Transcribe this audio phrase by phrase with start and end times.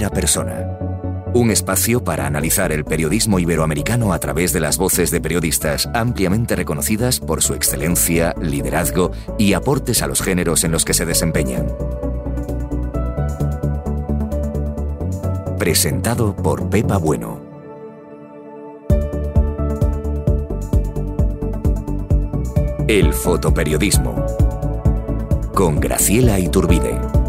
[0.00, 0.78] Primera persona.
[1.34, 6.56] Un espacio para analizar el periodismo iberoamericano a través de las voces de periodistas ampliamente
[6.56, 11.66] reconocidas por su excelencia, liderazgo y aportes a los géneros en los que se desempeñan.
[15.58, 17.40] Presentado por Pepa Bueno.
[22.88, 24.24] El fotoperiodismo.
[25.54, 27.19] Con Graciela Iturbide.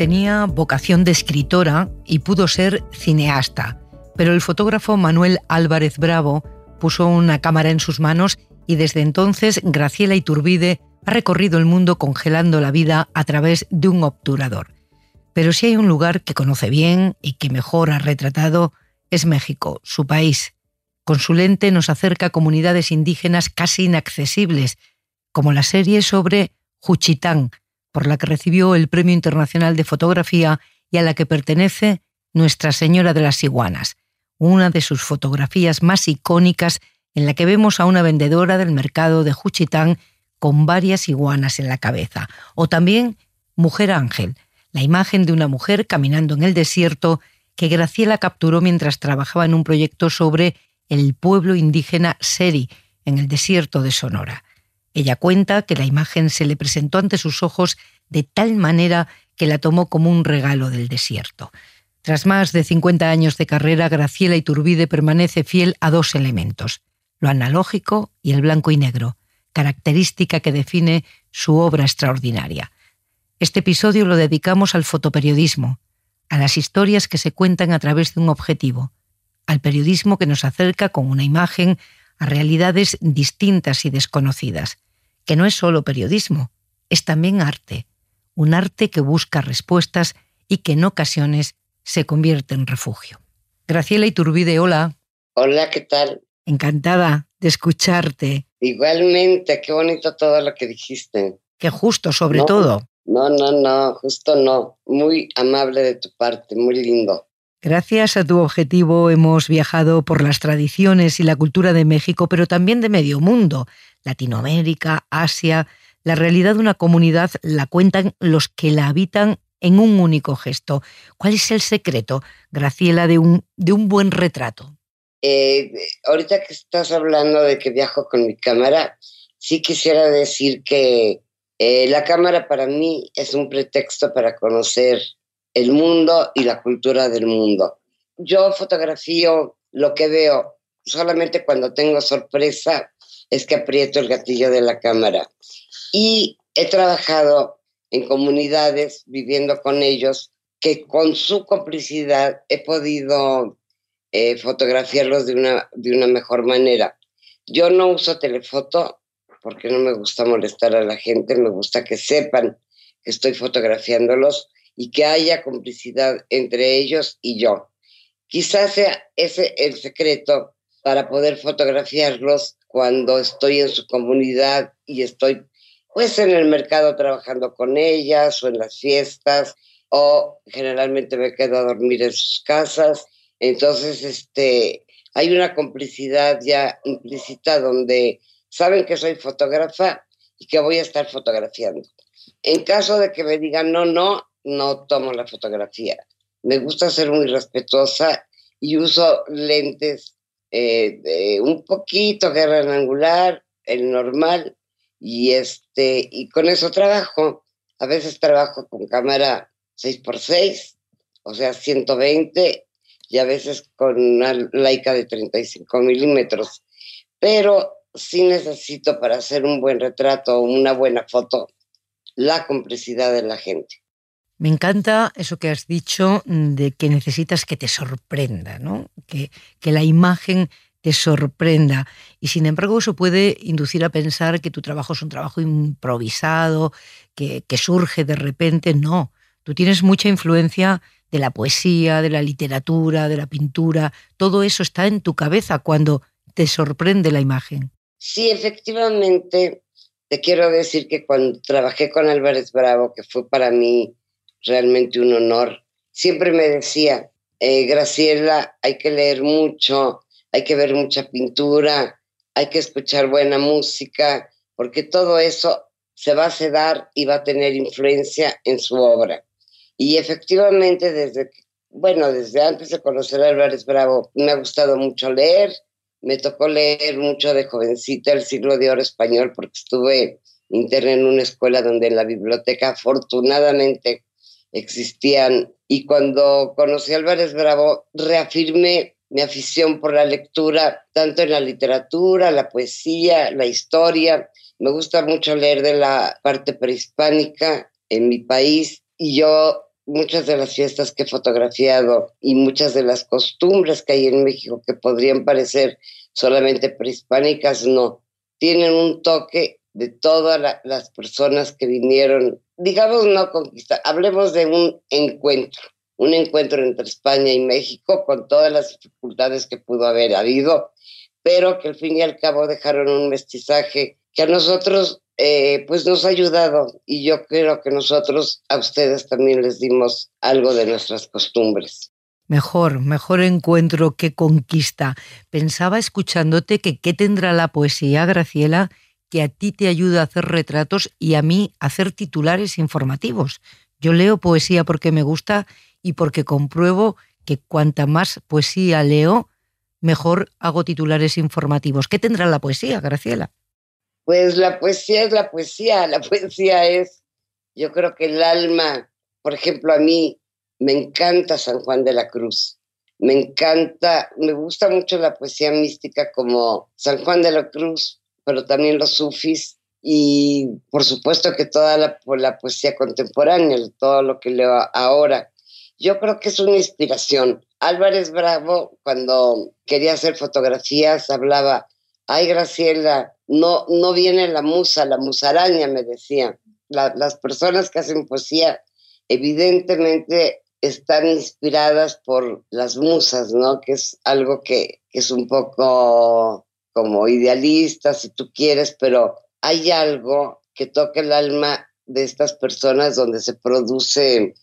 [0.00, 3.78] Tenía vocación de escritora y pudo ser cineasta,
[4.16, 6.42] pero el fotógrafo Manuel Álvarez Bravo
[6.80, 11.98] puso una cámara en sus manos y desde entonces Graciela Iturbide ha recorrido el mundo
[11.98, 14.72] congelando la vida a través de un obturador.
[15.34, 18.72] Pero si hay un lugar que conoce bien y que mejor ha retratado,
[19.10, 20.54] es México, su país.
[21.04, 24.78] Con su lente nos acerca a comunidades indígenas casi inaccesibles,
[25.30, 27.50] como la serie sobre Juchitán,
[27.92, 30.60] por la que recibió el Premio Internacional de Fotografía
[30.90, 32.02] y a la que pertenece
[32.32, 33.96] Nuestra Señora de las Iguanas,
[34.38, 36.80] una de sus fotografías más icónicas
[37.14, 39.98] en la que vemos a una vendedora del mercado de Juchitán
[40.38, 43.18] con varias iguanas en la cabeza, o también
[43.56, 44.36] Mujer Ángel,
[44.72, 47.20] la imagen de una mujer caminando en el desierto
[47.56, 50.56] que Graciela capturó mientras trabajaba en un proyecto sobre
[50.88, 52.70] el pueblo indígena Seri,
[53.04, 54.44] en el desierto de Sonora.
[54.94, 57.76] Ella cuenta que la imagen se le presentó ante sus ojos
[58.08, 61.52] de tal manera que la tomó como un regalo del desierto.
[62.02, 66.82] Tras más de 50 años de carrera, Graciela Iturbide permanece fiel a dos elementos,
[67.20, 69.16] lo analógico y el blanco y negro,
[69.52, 72.72] característica que define su obra extraordinaria.
[73.38, 75.78] Este episodio lo dedicamos al fotoperiodismo,
[76.28, 78.92] a las historias que se cuentan a través de un objetivo,
[79.46, 81.78] al periodismo que nos acerca con una imagen
[82.20, 84.78] a realidades distintas y desconocidas,
[85.24, 86.52] que no es solo periodismo,
[86.90, 87.86] es también arte,
[88.34, 90.14] un arte que busca respuestas
[90.46, 93.20] y que en ocasiones se convierte en refugio.
[93.66, 94.96] Graciela Iturbide, hola.
[95.34, 96.22] Hola, ¿qué tal?
[96.44, 98.46] Encantada de escucharte.
[98.60, 101.38] Igualmente, qué bonito todo lo que dijiste.
[101.56, 102.82] Qué justo, sobre todo.
[103.06, 104.78] No, no, no, justo no.
[104.84, 107.28] Muy amable de tu parte, muy lindo.
[107.62, 112.46] Gracias a tu objetivo hemos viajado por las tradiciones y la cultura de México, pero
[112.46, 113.66] también de medio mundo,
[114.02, 115.66] Latinoamérica, Asia.
[116.02, 120.82] La realidad de una comunidad la cuentan los que la habitan en un único gesto.
[121.18, 124.78] ¿Cuál es el secreto, Graciela, de un, de un buen retrato?
[125.20, 125.70] Eh,
[126.04, 128.96] ahorita que estás hablando de que viajo con mi cámara,
[129.36, 131.20] sí quisiera decir que
[131.58, 135.02] eh, la cámara para mí es un pretexto para conocer
[135.54, 137.78] el mundo y la cultura del mundo.
[138.16, 142.92] Yo fotografío lo que veo solamente cuando tengo sorpresa
[143.30, 145.30] es que aprieto el gatillo de la cámara.
[145.92, 147.60] Y he trabajado
[147.90, 153.56] en comunidades viviendo con ellos que con su complicidad he podido
[154.12, 156.98] eh, fotografiarlos de una, de una mejor manera.
[157.46, 159.00] Yo no uso telefoto
[159.42, 162.58] porque no me gusta molestar a la gente, me gusta que sepan
[163.02, 164.48] que estoy fotografiándolos
[164.80, 167.68] y que haya complicidad entre ellos y yo.
[168.28, 175.42] Quizás sea ese el secreto para poder fotografiarlos cuando estoy en su comunidad y estoy
[175.92, 179.54] pues en el mercado trabajando con ellas o en las fiestas
[179.90, 183.04] o generalmente me quedo a dormir en sus casas.
[183.38, 190.06] Entonces, este, hay una complicidad ya implícita donde saben que soy fotógrafa
[190.38, 191.86] y que voy a estar fotografiando.
[192.42, 195.96] En caso de que me digan no, no, no tomo la fotografía.
[196.42, 198.26] Me gusta ser muy respetuosa
[198.58, 200.16] y uso lentes
[200.50, 204.56] eh, de un poquito gran angular, el normal,
[204.98, 207.44] y, este, y con eso trabajo.
[207.78, 210.76] A veces trabajo con cámara 6x6,
[211.22, 212.66] o sea, 120,
[213.08, 216.62] y a veces con una Leica de 35 milímetros.
[217.18, 221.48] Pero sí necesito para hacer un buen retrato o una buena foto
[222.14, 223.79] la complicidad de la gente.
[224.40, 228.90] Me encanta eso que has dicho de que necesitas que te sorprenda, ¿no?
[229.06, 230.48] que, la imagen
[230.80, 231.86] te sorprenda.
[232.20, 236.72] Y sin embargo eso puede inducir a pensar que tu trabajo es un trabajo improvisado,
[237.14, 238.72] que surge de repente.
[238.72, 243.92] No, tú tienes mucha influencia de la poesía, de la literatura, de la pintura.
[244.16, 246.00] Todo eso está en tu cabeza cuando
[246.32, 247.72] te sorprende la imagen.
[247.98, 249.64] Sí, efectivamente,
[250.08, 253.96] te quiero decir que cuando trabajé con Álvarez Bravo, que fue para mí
[254.44, 260.00] realmente un honor, siempre me decía, eh, Graciela, hay que leer mucho,
[260.32, 262.00] hay que ver mucha pintura,
[262.34, 265.64] hay que escuchar buena música, porque todo eso
[265.94, 269.24] se va a sedar y va a tener influencia en su obra.
[269.76, 271.30] Y efectivamente, desde,
[271.70, 275.52] bueno, desde antes de conocer a Álvarez Bravo, me ha gustado mucho leer,
[276.02, 281.06] me tocó leer mucho de jovencita el siglo de oro español porque estuve interna en
[281.06, 284.04] una escuela donde en la biblioteca afortunadamente
[284.52, 291.40] existían y cuando conocí Álvarez Bravo reafirmé mi afición por la lectura, tanto en la
[291.40, 294.30] literatura, la poesía, la historia.
[294.58, 300.36] Me gusta mucho leer de la parte prehispánica en mi país y yo muchas de
[300.36, 304.74] las fiestas que he fotografiado y muchas de las costumbres que hay en México que
[304.74, 305.78] podrían parecer
[306.12, 308.02] solamente prehispánicas, no,
[308.38, 314.80] tienen un toque de todas las personas que vinieron, digamos no conquistar, hablemos de un
[314.90, 315.62] encuentro,
[315.96, 320.72] un encuentro entre España y México con todas las dificultades que pudo haber habido,
[321.22, 325.86] pero que al fin y al cabo dejaron un mestizaje que a nosotros eh, pues
[325.86, 330.66] nos ha ayudado y yo creo que nosotros a ustedes también les dimos algo de
[330.66, 331.92] nuestras costumbres.
[332.26, 334.94] Mejor, mejor encuentro que conquista.
[335.30, 338.70] Pensaba escuchándote que qué tendrá la poesía, Graciela,
[339.10, 343.40] que a ti te ayuda a hacer retratos y a mí a hacer titulares informativos.
[343.80, 345.46] Yo leo poesía porque me gusta
[345.82, 349.28] y porque compruebo que cuanta más poesía leo,
[349.80, 351.88] mejor hago titulares informativos.
[351.88, 353.30] ¿Qué tendrá la poesía, Graciela?
[354.04, 357.02] Pues la poesía es la poesía, la poesía es,
[357.54, 358.90] yo creo que el alma,
[359.22, 360.20] por ejemplo, a mí
[360.58, 362.58] me encanta San Juan de la Cruz,
[362.98, 367.99] me encanta, me gusta mucho la poesía mística como San Juan de la Cruz,
[368.30, 374.20] pero también los sufis y por supuesto que toda la, la poesía contemporánea, todo lo
[374.20, 375.32] que leo ahora.
[375.76, 377.44] Yo creo que es una inspiración.
[377.58, 381.66] Álvarez Bravo, cuando quería hacer fotografías, hablaba,
[382.06, 386.38] ay Graciela, no, no viene la musa, la musaraña, me decía.
[386.68, 388.62] las personas que hacen poesía
[389.08, 393.60] evidentemente están inspiradas por las musas, ¿no?
[393.60, 399.70] Que es algo que, que es un poco como idealista, si tú quieres, pero hay
[399.70, 404.34] algo que toca el alma de estas personas donde se producen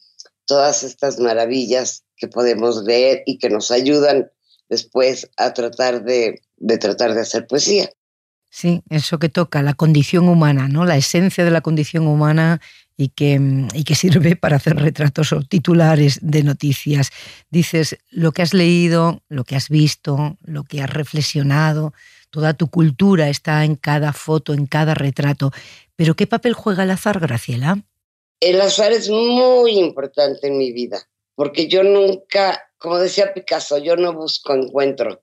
[0.46, 4.32] todas estas maravillas que podemos leer y que nos ayudan
[4.70, 7.90] después a tratar de, de tratar de hacer poesía.
[8.60, 10.84] Sí, eso que toca, la condición humana, ¿no?
[10.84, 12.60] La esencia de la condición humana
[12.98, 13.40] y que,
[13.76, 17.12] y que sirve para hacer retratos o titulares de noticias.
[17.52, 21.94] Dices lo que has leído, lo que has visto, lo que has reflexionado,
[22.32, 25.52] toda tu cultura está en cada foto, en cada retrato.
[25.96, 27.84] Pero ¿qué papel juega el azar, Graciela?
[28.40, 33.96] El azar es muy importante en mi vida, porque yo nunca, como decía Picasso, yo
[33.98, 35.22] no busco encuentro.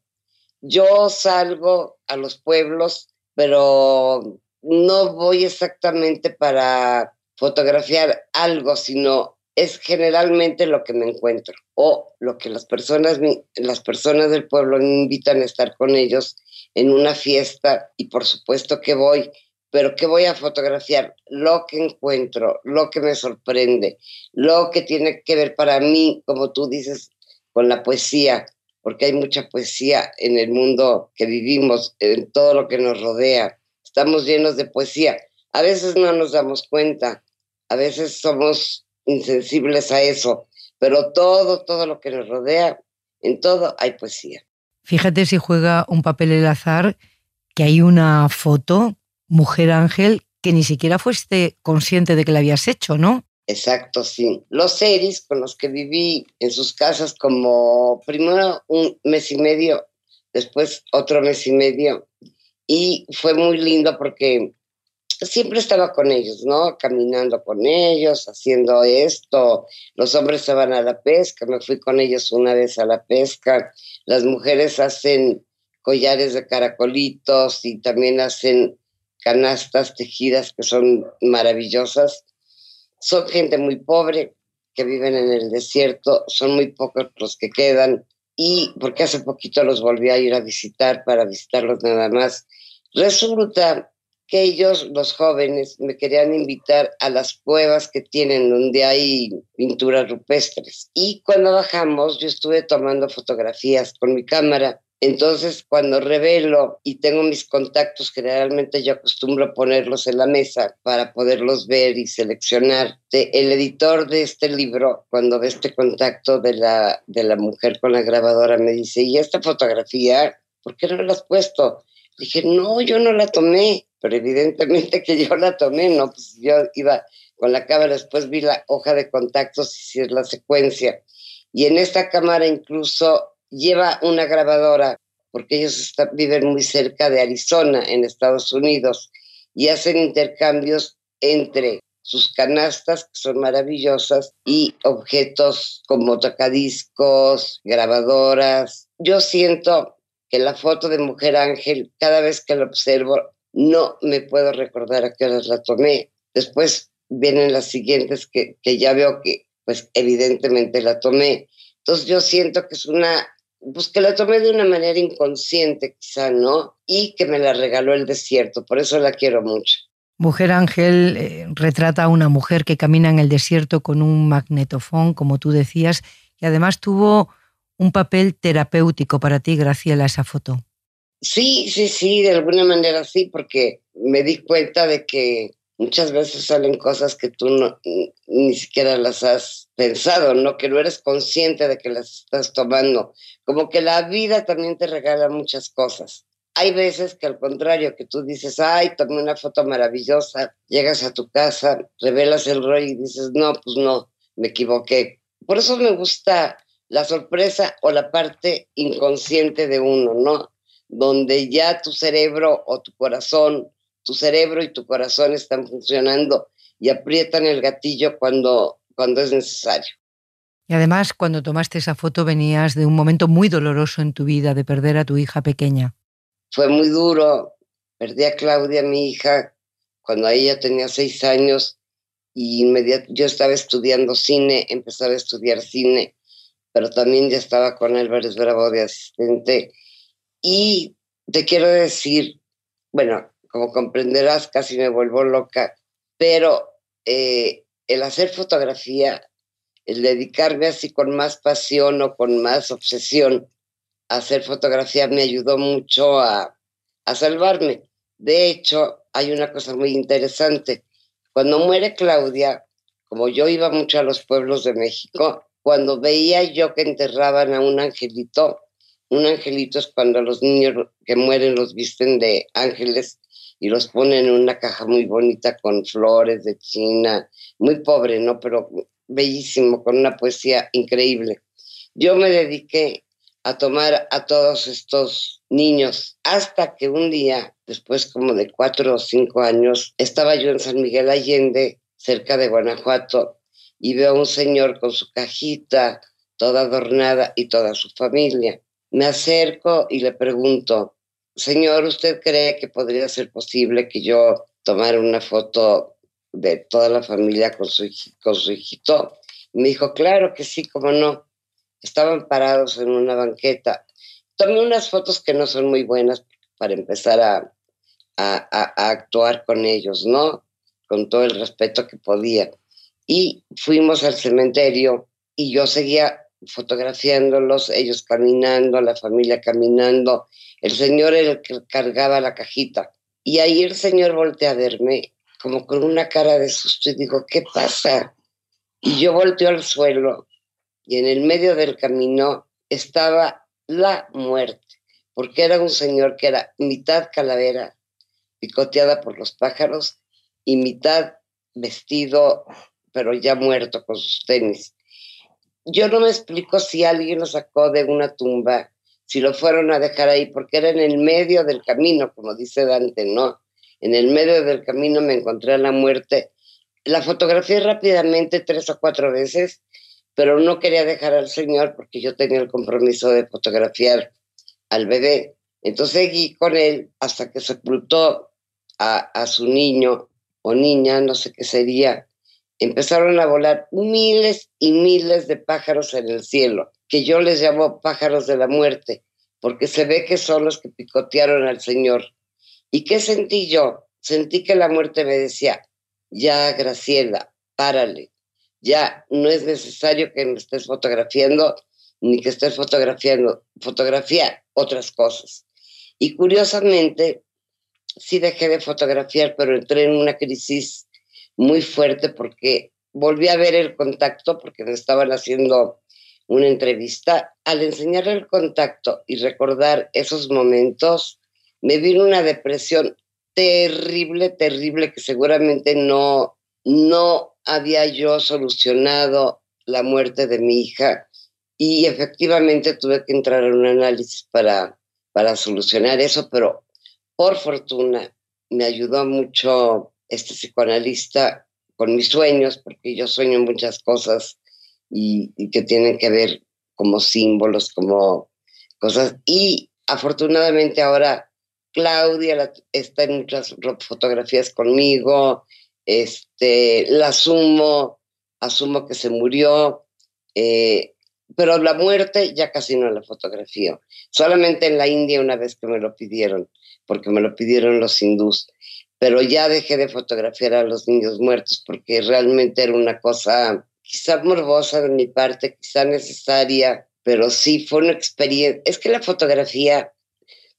[0.60, 10.66] Yo salgo a los pueblos pero no voy exactamente para fotografiar algo, sino es generalmente
[10.66, 13.20] lo que me encuentro o lo que las personas,
[13.56, 16.36] las personas del pueblo me invitan a estar con ellos
[16.74, 19.30] en una fiesta y por supuesto que voy,
[19.70, 23.98] pero que voy a fotografiar lo que encuentro, lo que me sorprende,
[24.32, 27.10] lo que tiene que ver para mí, como tú dices,
[27.52, 28.46] con la poesía,
[28.84, 33.58] porque hay mucha poesía en el mundo que vivimos, en todo lo que nos rodea.
[33.82, 35.16] Estamos llenos de poesía.
[35.52, 37.24] A veces no nos damos cuenta,
[37.70, 40.48] a veces somos insensibles a eso,
[40.78, 42.78] pero todo, todo lo que nos rodea,
[43.22, 44.44] en todo hay poesía.
[44.82, 46.98] Fíjate si juega un papel el azar,
[47.54, 48.98] que hay una foto,
[49.28, 53.24] mujer ángel, que ni siquiera fuiste consciente de que la habías hecho, ¿no?
[53.46, 54.42] Exacto, sí.
[54.48, 59.86] Los seres con los que viví en sus casas como primero un mes y medio,
[60.32, 62.08] después otro mes y medio.
[62.66, 64.54] Y fue muy lindo porque
[65.20, 66.78] siempre estaba con ellos, ¿no?
[66.78, 69.66] Caminando con ellos, haciendo esto.
[69.94, 73.04] Los hombres se van a la pesca, me fui con ellos una vez a la
[73.04, 73.72] pesca.
[74.06, 75.44] Las mujeres hacen
[75.82, 78.78] collares de caracolitos y también hacen
[79.20, 82.24] canastas tejidas que son maravillosas
[83.04, 84.34] son gente muy pobre
[84.74, 89.62] que viven en el desierto, son muy pocos los que quedan, y porque hace poquito
[89.62, 92.46] los volví a ir a visitar para visitarlos nada más.
[92.94, 93.92] Resulta
[94.26, 100.10] que ellos, los jóvenes, me querían invitar a las cuevas que tienen donde hay pinturas
[100.10, 100.90] rupestres.
[100.94, 107.22] Y cuando bajamos, yo estuve tomando fotografías con mi cámara entonces, cuando revelo y tengo
[107.22, 112.98] mis contactos, generalmente yo acostumbro ponerlos en la mesa para poderlos ver y seleccionar.
[113.10, 117.92] El editor de este libro, cuando ve este contacto de la, de la mujer con
[117.92, 120.38] la grabadora, me dice, ¿y esta fotografía?
[120.62, 121.84] ¿Por qué no la has puesto?
[122.18, 126.54] dije, no, yo no la tomé, pero evidentemente que yo la tomé, no, pues yo
[126.74, 127.04] iba
[127.36, 131.02] con la cámara, después vi la hoja de contactos y si es la secuencia.
[131.52, 134.98] Y en esta cámara incluso lleva una grabadora,
[135.30, 139.10] porque ellos viven muy cerca de Arizona, en Estados Unidos,
[139.54, 148.88] y hacen intercambios entre sus canastas, que son maravillosas, y objetos como tocadiscos, grabadoras.
[148.98, 149.96] Yo siento
[150.28, 153.20] que la foto de Mujer Ángel, cada vez que la observo,
[153.52, 156.10] no me puedo recordar a qué horas la tomé.
[156.34, 161.48] Después vienen las siguientes que, que ya veo que, pues evidentemente la tomé.
[161.78, 163.26] Entonces yo siento que es una
[163.72, 166.76] pues que la tomé de una manera inconsciente quizá, ¿no?
[166.86, 169.78] Y que me la regaló el desierto, por eso la quiero mucho.
[170.16, 175.14] Mujer Ángel eh, retrata a una mujer que camina en el desierto con un magnetofón,
[175.14, 176.02] como tú decías,
[176.40, 177.30] y además tuvo
[177.76, 180.62] un papel terapéutico para ti, Graciela, esa foto.
[181.20, 186.46] Sí, sí, sí, de alguna manera sí, porque me di cuenta de que muchas veces
[186.46, 187.78] salen cosas que tú no,
[188.26, 190.56] ni siquiera las has pensado, ¿no?
[190.56, 193.12] Que no eres consciente de que las estás tomando.
[193.44, 196.26] Como que la vida también te regala muchas cosas.
[196.54, 201.12] Hay veces que al contrario, que tú dices, ay, tomé una foto maravillosa, llegas a
[201.12, 205.20] tu casa, revelas el rollo y dices, no, pues no, me equivoqué.
[205.46, 206.56] Por eso me gusta
[206.88, 210.52] la sorpresa o la parte inconsciente de uno, ¿no?
[210.86, 213.73] Donde ya tu cerebro o tu corazón
[214.04, 219.90] tu cerebro y tu corazón están funcionando y aprietan el gatillo cuando, cuando es necesario.
[220.68, 224.54] Y además, cuando tomaste esa foto venías de un momento muy doloroso en tu vida,
[224.54, 225.94] de perder a tu hija pequeña.
[226.50, 227.54] Fue muy duro.
[227.98, 229.54] Perdí a Claudia, mi hija,
[230.02, 231.78] cuando ella tenía seis años
[232.34, 232.66] y
[233.08, 236.16] yo estaba estudiando cine, empezaba a estudiar cine,
[236.72, 239.72] pero también ya estaba con Álvarez Bravo de asistente.
[240.42, 240.96] Y
[241.30, 242.40] te quiero decir,
[242.92, 245.76] bueno, como comprenderás, casi me vuelvo loca,
[246.16, 246.70] pero
[247.04, 249.30] eh, el hacer fotografía,
[249.86, 253.48] el dedicarme así con más pasión o con más obsesión
[254.08, 256.58] a hacer fotografía me ayudó mucho a,
[257.04, 257.88] a salvarme.
[258.18, 260.82] De hecho, hay una cosa muy interesante.
[261.32, 262.64] Cuando muere Claudia,
[263.04, 267.60] como yo iba mucho a los pueblos de México, cuando veía yo que enterraban a
[267.60, 268.58] un angelito,
[269.10, 273.20] un angelito es cuando los niños que mueren los visten de ángeles
[273.58, 278.40] y los pone en una caja muy bonita con flores de China, muy pobre, ¿no?
[278.40, 278.68] Pero
[279.06, 281.42] bellísimo, con una poesía increíble.
[281.94, 283.04] Yo me dediqué
[283.44, 288.98] a tomar a todos estos niños hasta que un día, después como de cuatro o
[288.98, 293.38] cinco años, estaba yo en San Miguel Allende, cerca de Guanajuato,
[293.78, 296.00] y veo a un señor con su cajita
[296.36, 298.60] toda adornada y toda su familia.
[298.90, 300.93] Me acerco y le pregunto,
[301.36, 305.96] señor, ¿usted cree que podría ser posible que yo tomara una foto
[306.32, 307.88] de toda la familia con su,
[308.22, 309.18] con su hijito?
[309.52, 311.26] me dijo, claro que sí, cómo no.
[311.80, 313.86] Estaban parados en una banqueta.
[314.36, 316.24] Tomé unas fotos que no son muy buenas
[316.58, 317.52] para empezar a,
[318.16, 320.44] a actuar con ellos, ¿no?
[320.88, 322.50] Con todo el respeto que podía.
[323.06, 330.26] Y fuimos al cementerio y yo seguía fotografiándolos, ellos caminando, la familia caminando,
[330.60, 332.90] el señor el que cargaba la cajita.
[333.22, 337.24] Y ahí el señor voltea a verme como con una cara de susto y digo,
[337.26, 338.14] ¿qué pasa?
[338.80, 340.26] Y yo volteo al suelo
[340.86, 344.76] y en el medio del camino estaba la muerte,
[345.14, 347.76] porque era un señor que era mitad calavera,
[348.38, 350.00] picoteada por los pájaros,
[350.44, 351.14] y mitad
[351.54, 352.44] vestido,
[352.92, 354.74] pero ya muerto con sus tenis.
[355.64, 358.70] Yo no me explico si alguien lo sacó de una tumba,
[359.06, 362.66] si lo fueron a dejar ahí, porque era en el medio del camino, como dice
[362.66, 363.40] Dante, ¿no?
[363.80, 366.32] En el medio del camino me encontré a la muerte.
[366.84, 369.62] La fotografié rápidamente tres o cuatro veces,
[370.14, 374.12] pero no quería dejar al señor porque yo tenía el compromiso de fotografiar
[374.68, 375.36] al bebé.
[375.62, 378.30] Entonces seguí con él hasta que sepultó
[378.78, 380.10] a, a su niño
[380.42, 382.06] o niña, no sé qué sería,
[382.58, 387.80] empezaron a volar miles y miles de pájaros en el cielo, que yo les llamo
[387.80, 389.02] pájaros de la muerte,
[389.40, 392.04] porque se ve que son los que picotearon al Señor.
[392.70, 393.86] ¿Y qué sentí yo?
[394.00, 395.62] Sentí que la muerte me decía,
[396.10, 398.10] ya Graciela, párale,
[398.60, 401.54] ya no es necesario que me estés fotografiando
[402.00, 405.46] ni que estés fotografiando, fotografía otras cosas.
[405.98, 407.22] Y curiosamente,
[407.86, 410.86] sí dejé de fotografiar, pero entré en una crisis
[411.36, 415.80] muy fuerte porque volví a ver el contacto porque me estaban haciendo
[416.26, 417.34] una entrevista.
[417.44, 421.20] Al enseñar el contacto y recordar esos momentos,
[421.60, 422.96] me vino una depresión
[423.34, 431.08] terrible, terrible, que seguramente no, no había yo solucionado la muerte de mi hija
[431.56, 434.78] y efectivamente tuve que entrar en un análisis para,
[435.12, 436.64] para solucionar eso, pero
[437.16, 438.12] por fortuna
[438.50, 441.46] me ayudó mucho este psicoanalista
[441.76, 444.38] con mis sueños, porque yo sueño muchas cosas
[444.90, 446.42] y, que tienen que ver
[446.74, 448.30] como símbolos, como
[448.78, 449.16] cosas.
[449.24, 451.30] Y afortunadamente ahora
[451.72, 455.44] Claudia está en muchas fotografías conmigo,
[455.84, 457.98] este, la asumo,
[458.40, 459.84] asumo que se murió,
[460.34, 460.94] eh,
[461.36, 463.80] pero la muerte ya casi no la fotografío.
[464.10, 466.48] Solamente en la India una vez que me lo pidieron,
[466.86, 468.46] porque me lo pidieron los hindús,
[469.04, 474.24] pero ya dejé de fotografiar a los niños muertos porque realmente era una cosa quizá
[474.24, 478.62] morbosa de mi parte, quizá necesaria, pero sí fue una experiencia.
[478.64, 479.92] Es que la fotografía,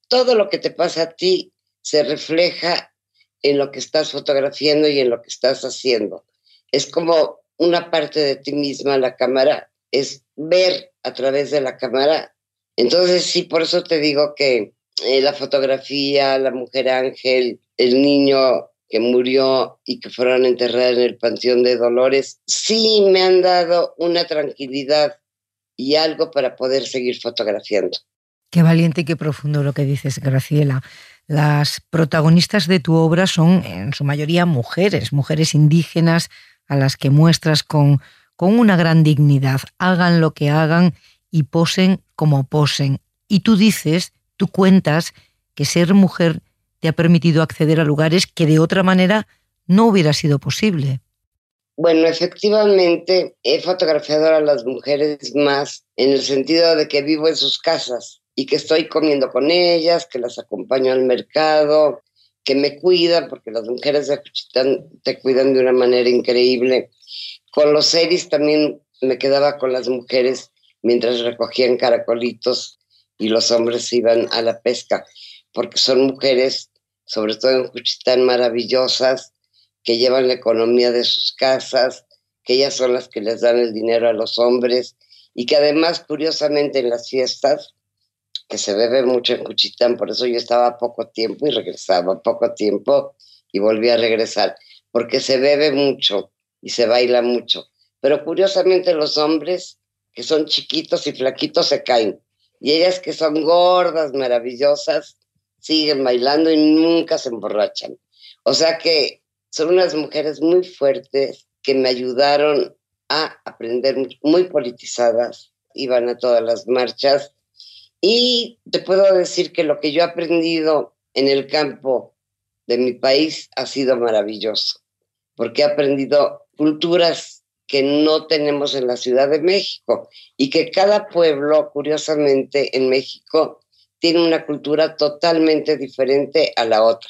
[0.09, 2.93] todo lo que te pasa a ti se refleja
[3.41, 6.23] en lo que estás fotografiando y en lo que estás haciendo.
[6.71, 11.77] Es como una parte de ti misma, la cámara, es ver a través de la
[11.77, 12.35] cámara.
[12.75, 18.69] Entonces sí, por eso te digo que eh, la fotografía, la mujer ángel, el niño
[18.87, 23.93] que murió y que fueron enterrados en el Panteón de Dolores, sí me han dado
[23.97, 25.17] una tranquilidad
[25.75, 27.97] y algo para poder seguir fotografiando.
[28.49, 30.81] Qué valiente y qué profundo lo que dices, Graciela.
[31.27, 36.29] Las protagonistas de tu obra son en su mayoría mujeres, mujeres indígenas
[36.67, 37.99] a las que muestras con,
[38.35, 40.93] con una gran dignidad, hagan lo que hagan
[41.31, 42.99] y posen como posen.
[43.27, 45.13] Y tú dices, tú cuentas
[45.55, 46.41] que ser mujer
[46.85, 49.27] te ha permitido acceder a lugares que de otra manera
[49.65, 51.01] no hubiera sido posible.
[51.75, 57.35] Bueno, efectivamente he fotografiado a las mujeres más en el sentido de que vivo en
[57.35, 62.03] sus casas y que estoy comiendo con ellas, que las acompaño al mercado,
[62.43, 66.91] que me cuidan, porque las mujeres de Juchitán te cuidan de una manera increíble.
[67.51, 70.51] Con los series también me quedaba con las mujeres
[70.83, 72.77] mientras recogían caracolitos
[73.17, 75.03] y los hombres iban a la pesca,
[75.51, 76.69] porque son mujeres,
[77.05, 79.33] sobre todo en Juchitán, maravillosas,
[79.83, 82.05] que llevan la economía de sus casas,
[82.43, 84.95] que ellas son las que les dan el dinero a los hombres
[85.33, 87.73] y que además, curiosamente, en las fiestas,
[88.47, 92.53] que se bebe mucho en Cuchitán, por eso yo estaba poco tiempo y regresaba poco
[92.53, 93.15] tiempo
[93.51, 94.55] y volví a regresar,
[94.91, 97.69] porque se bebe mucho y se baila mucho.
[97.99, 99.79] Pero curiosamente los hombres
[100.13, 102.21] que son chiquitos y flaquitos se caen
[102.59, 105.17] y ellas que son gordas, maravillosas,
[105.65, 107.97] siguen bailando y nunca se emborrachan.
[108.43, 112.75] O sea que son unas mujeres muy fuertes que me ayudaron
[113.09, 117.33] a aprender muy politizadas, iban a todas las marchas
[117.99, 122.13] y te puedo decir que lo que yo he aprendido en el campo
[122.67, 124.81] de mi país ha sido maravilloso,
[125.35, 131.07] porque he aprendido culturas que no tenemos en la Ciudad de México y que cada
[131.07, 133.64] pueblo, curiosamente, en México
[134.05, 137.09] tiene una cultura totalmente diferente a la otra.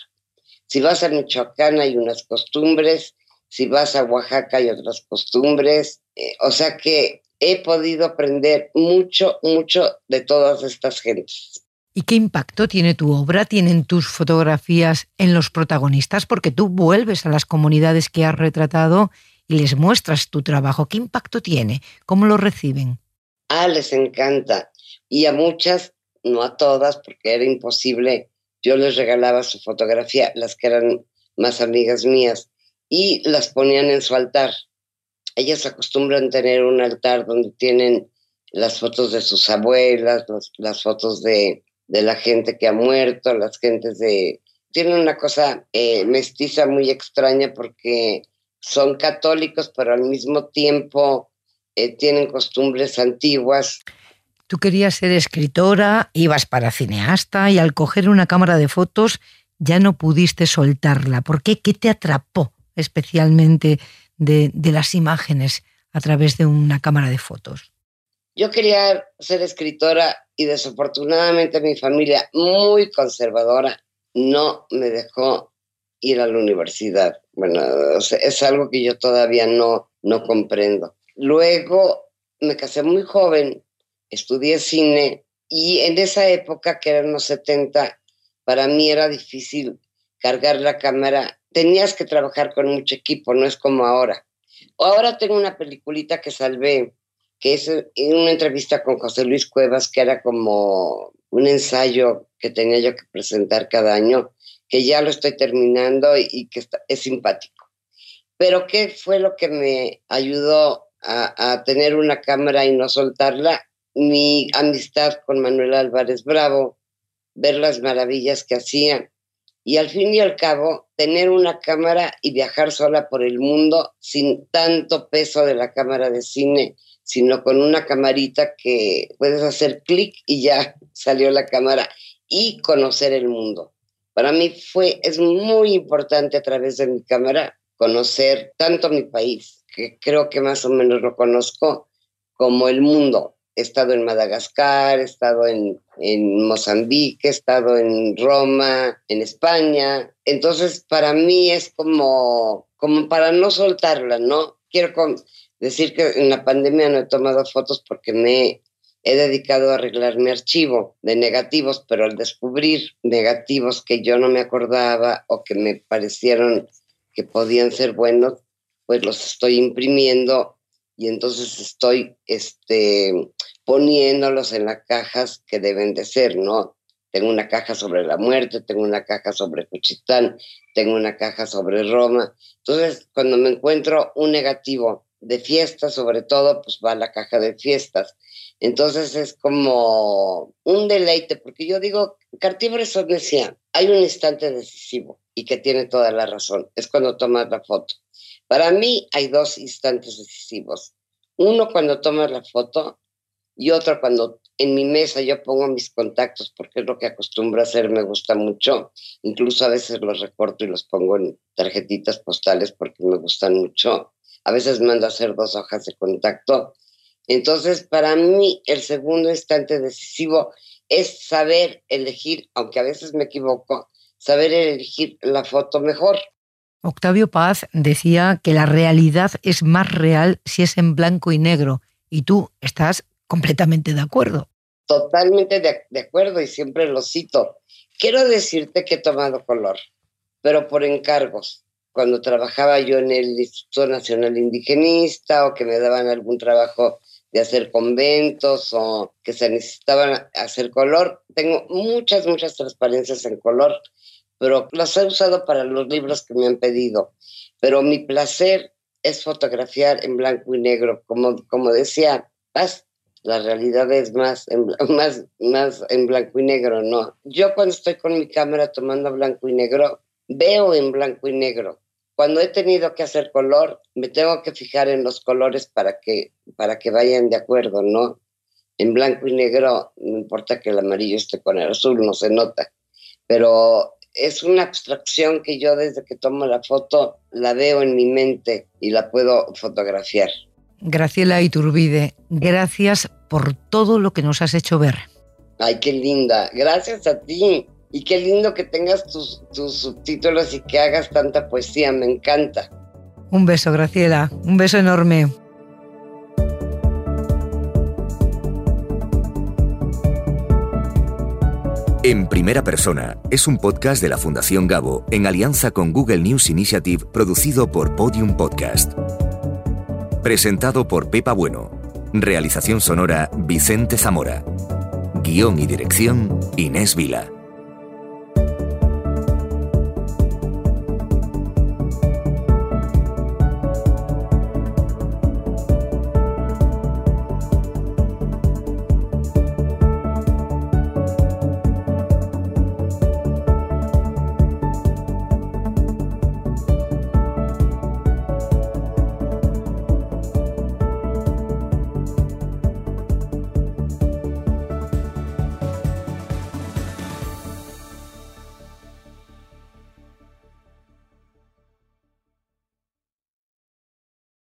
[0.66, 3.16] Si vas a Michoacán hay unas costumbres,
[3.50, 9.40] si vas a Oaxaca hay otras costumbres, eh, o sea que he podido aprender mucho,
[9.44, 11.66] mucho de todas estas gentes.
[11.94, 16.26] ¿Y qué impacto tiene tu obra, tienen tus fotografías en los protagonistas?
[16.26, 19.12] Porque tú vuelves a las comunidades que has retratado
[19.50, 20.86] y les muestras tu trabajo.
[20.86, 21.82] ¿Qué impacto tiene?
[22.06, 23.00] ¿Cómo lo reciben?
[23.50, 24.72] Ah, les encanta.
[25.10, 25.95] Y a muchas,
[26.26, 28.30] no a todas, porque era imposible,
[28.62, 31.06] yo les regalaba su fotografía, las que eran
[31.38, 32.50] más amigas mías,
[32.90, 34.52] y las ponían en su altar
[35.36, 38.10] ellas acostumbran tener un altar donde tienen
[38.52, 40.26] las fotos de sus abuelas,
[40.58, 44.42] las fotos de, la gente que ha muerto, las gentes de...
[44.72, 48.24] Tienen una cosa eh, mestiza muy extraña porque
[48.60, 51.30] son católicos, pero al mismo tiempo
[51.76, 53.82] eh, tienen costumbres antiguas.
[54.48, 59.20] Tú querías ser escritora, ibas para cineasta y al coger una cámara de fotos
[59.58, 61.22] ya no pudiste soltarla.
[61.22, 61.60] ¿Por qué?
[61.60, 63.80] ¿Qué te atrapó especialmente
[64.18, 67.72] de, las imágenes a través de una cámara de fotos?
[68.36, 73.82] Yo quería ser escritora y desafortunadamente mi familia, muy conservadora,
[74.14, 75.54] no me dejó
[76.02, 77.18] ir a la universidad.
[77.32, 77.62] Bueno,
[77.98, 80.96] es algo que yo todavía no, no comprendo.
[81.16, 83.64] Luego me casé muy joven,
[84.10, 88.00] estudié cine y en esa época, que eran los 70,
[88.44, 89.80] para mí era difícil
[90.20, 91.40] cargar la cámara.
[91.52, 94.26] Tenías que trabajar con mucho equipo, no es como ahora.
[94.78, 96.96] Ahora tengo una peliculita que salvé,
[97.40, 102.50] que es en una entrevista con José Luis Cuevas, que era como un ensayo que
[102.50, 104.32] tenía yo que presentar cada año,
[104.68, 107.70] que ya lo estoy terminando y, que es simpático.
[108.38, 113.64] Pero ¿qué fue lo que me ayudó a tener una cámara y no soltarla?
[113.96, 116.78] Mi amistad con Manuel Álvarez Bravo,
[117.34, 119.10] ver las maravillas que hacía
[119.64, 123.94] y al fin y al cabo tener una cámara y viajar sola por el mundo
[124.00, 129.82] sin tanto peso de la cámara de cine, sino con una camarita que puedes hacer
[129.84, 131.90] clic y ya salió la cámara
[132.28, 133.74] y conocer el mundo.
[134.14, 139.66] Para mí fue, es muy importante a través de mi cámara conocer tanto mi país,
[139.76, 141.90] que creo que más o menos lo conozco,
[142.34, 143.35] como el mundo.
[143.56, 150.14] He estado en Madagascar, he estado en, en Mozambique, he estado en Roma, en España.
[150.26, 154.58] Entonces, para mí es como, como para no soltarla, ¿no?
[154.70, 154.94] Quiero
[155.60, 158.62] decir que en la pandemia no he tomado fotos porque me
[159.04, 164.30] he dedicado a arreglar mi archivo de negativos, pero al descubrir negativos que yo no
[164.30, 166.68] me acordaba o que me parecieron
[167.14, 168.42] que podían ser buenos,
[168.88, 170.55] pues los estoy imprimiendo
[170.98, 173.14] y entonces estoy este,
[173.66, 176.78] poniéndolos en las cajas que deben de ser, ¿no?
[177.12, 180.38] Tengo una caja sobre la muerte, tengo una caja sobre Cuchitán,
[180.74, 182.36] tengo una caja sobre Roma.
[182.58, 187.40] Entonces, cuando me encuentro un negativo de fiestas, sobre todo, pues va a la caja
[187.40, 188.16] de fiestas.
[188.60, 192.72] Entonces es como un deleite, porque yo digo, Cartier
[193.08, 197.62] decía, hay un instante decisivo y que tiene toda la razón, es cuando tomas la
[197.62, 197.96] foto.
[198.48, 200.94] Para mí hay dos instantes decisivos.
[201.38, 203.00] Uno cuando tomas la foto
[203.56, 207.62] y otro cuando en mi mesa yo pongo mis contactos, porque es lo que acostumbro
[207.62, 208.92] a hacer, me gusta mucho.
[209.22, 214.14] Incluso a veces los recorto y los pongo en tarjetitas postales porque me gustan mucho.
[214.44, 216.74] A veces mando a hacer dos hojas de contacto
[217.28, 220.54] entonces, para mí, el segundo instante decisivo
[220.90, 226.20] es saber elegir, aunque a veces me equivoco, saber elegir la foto mejor.
[226.86, 231.82] Octavio Paz decía que la realidad es más real si es en blanco y negro,
[232.10, 234.50] y tú estás completamente de acuerdo.
[234.86, 237.58] Totalmente de, acuerdo y siempre lo cito.
[237.98, 239.78] Quiero decirte que he tomado color,
[240.42, 241.64] pero por encargos.
[241.92, 247.00] Cuando trabajaba yo en el Instituto Nacional Indigenista o que me daban algún trabajo
[247.32, 251.24] de hacer conventos o que se necesitaban hacer color.
[251.34, 253.82] Tengo muchas, muchas transparencias en color,
[254.38, 257.14] pero las he usado para los libros que me han pedido.
[257.60, 261.04] Pero mi placer es fotografiar en blanco y negro.
[261.06, 262.86] Como, como decía Paz,
[263.24, 267.18] la realidad es más en, más, más en blanco y negro, ¿no?
[267.24, 271.80] Yo cuando estoy con mi cámara tomando blanco y negro, veo en blanco y negro
[272.16, 276.32] cuando he tenido que hacer color, me tengo que fijar en los colores para que,
[276.56, 278.22] para que vayan de acuerdo, ¿no?
[278.78, 282.30] En blanco y negro, no importa que el amarillo esté con el azul, no se
[282.30, 282.72] nota.
[283.28, 288.06] Pero es una abstracción que yo desde que tomo la foto la veo en mi
[288.06, 290.30] mente y la puedo fotografiar.
[290.82, 294.96] Graciela Iturbide, gracias por todo lo que nos has hecho ver.
[295.60, 296.50] Ay, qué linda.
[296.54, 297.68] Gracias a ti.
[297.92, 302.70] Y qué lindo que tengas tus, subtítulos y que hagas tanta poesía, me encanta.
[303.32, 305.28] Un beso, Graciela, un beso enorme.
[312.08, 316.52] En Primera Persona es un podcast de la Fundación Gabo en alianza con Google News
[316.52, 318.94] Initiative producido por Podium Podcast.
[320.22, 321.72] Presentado por Pepa Bueno.
[322.14, 324.46] Realización sonora Vicente Zamora.
[325.24, 327.35] Guión y dirección Inés Vila.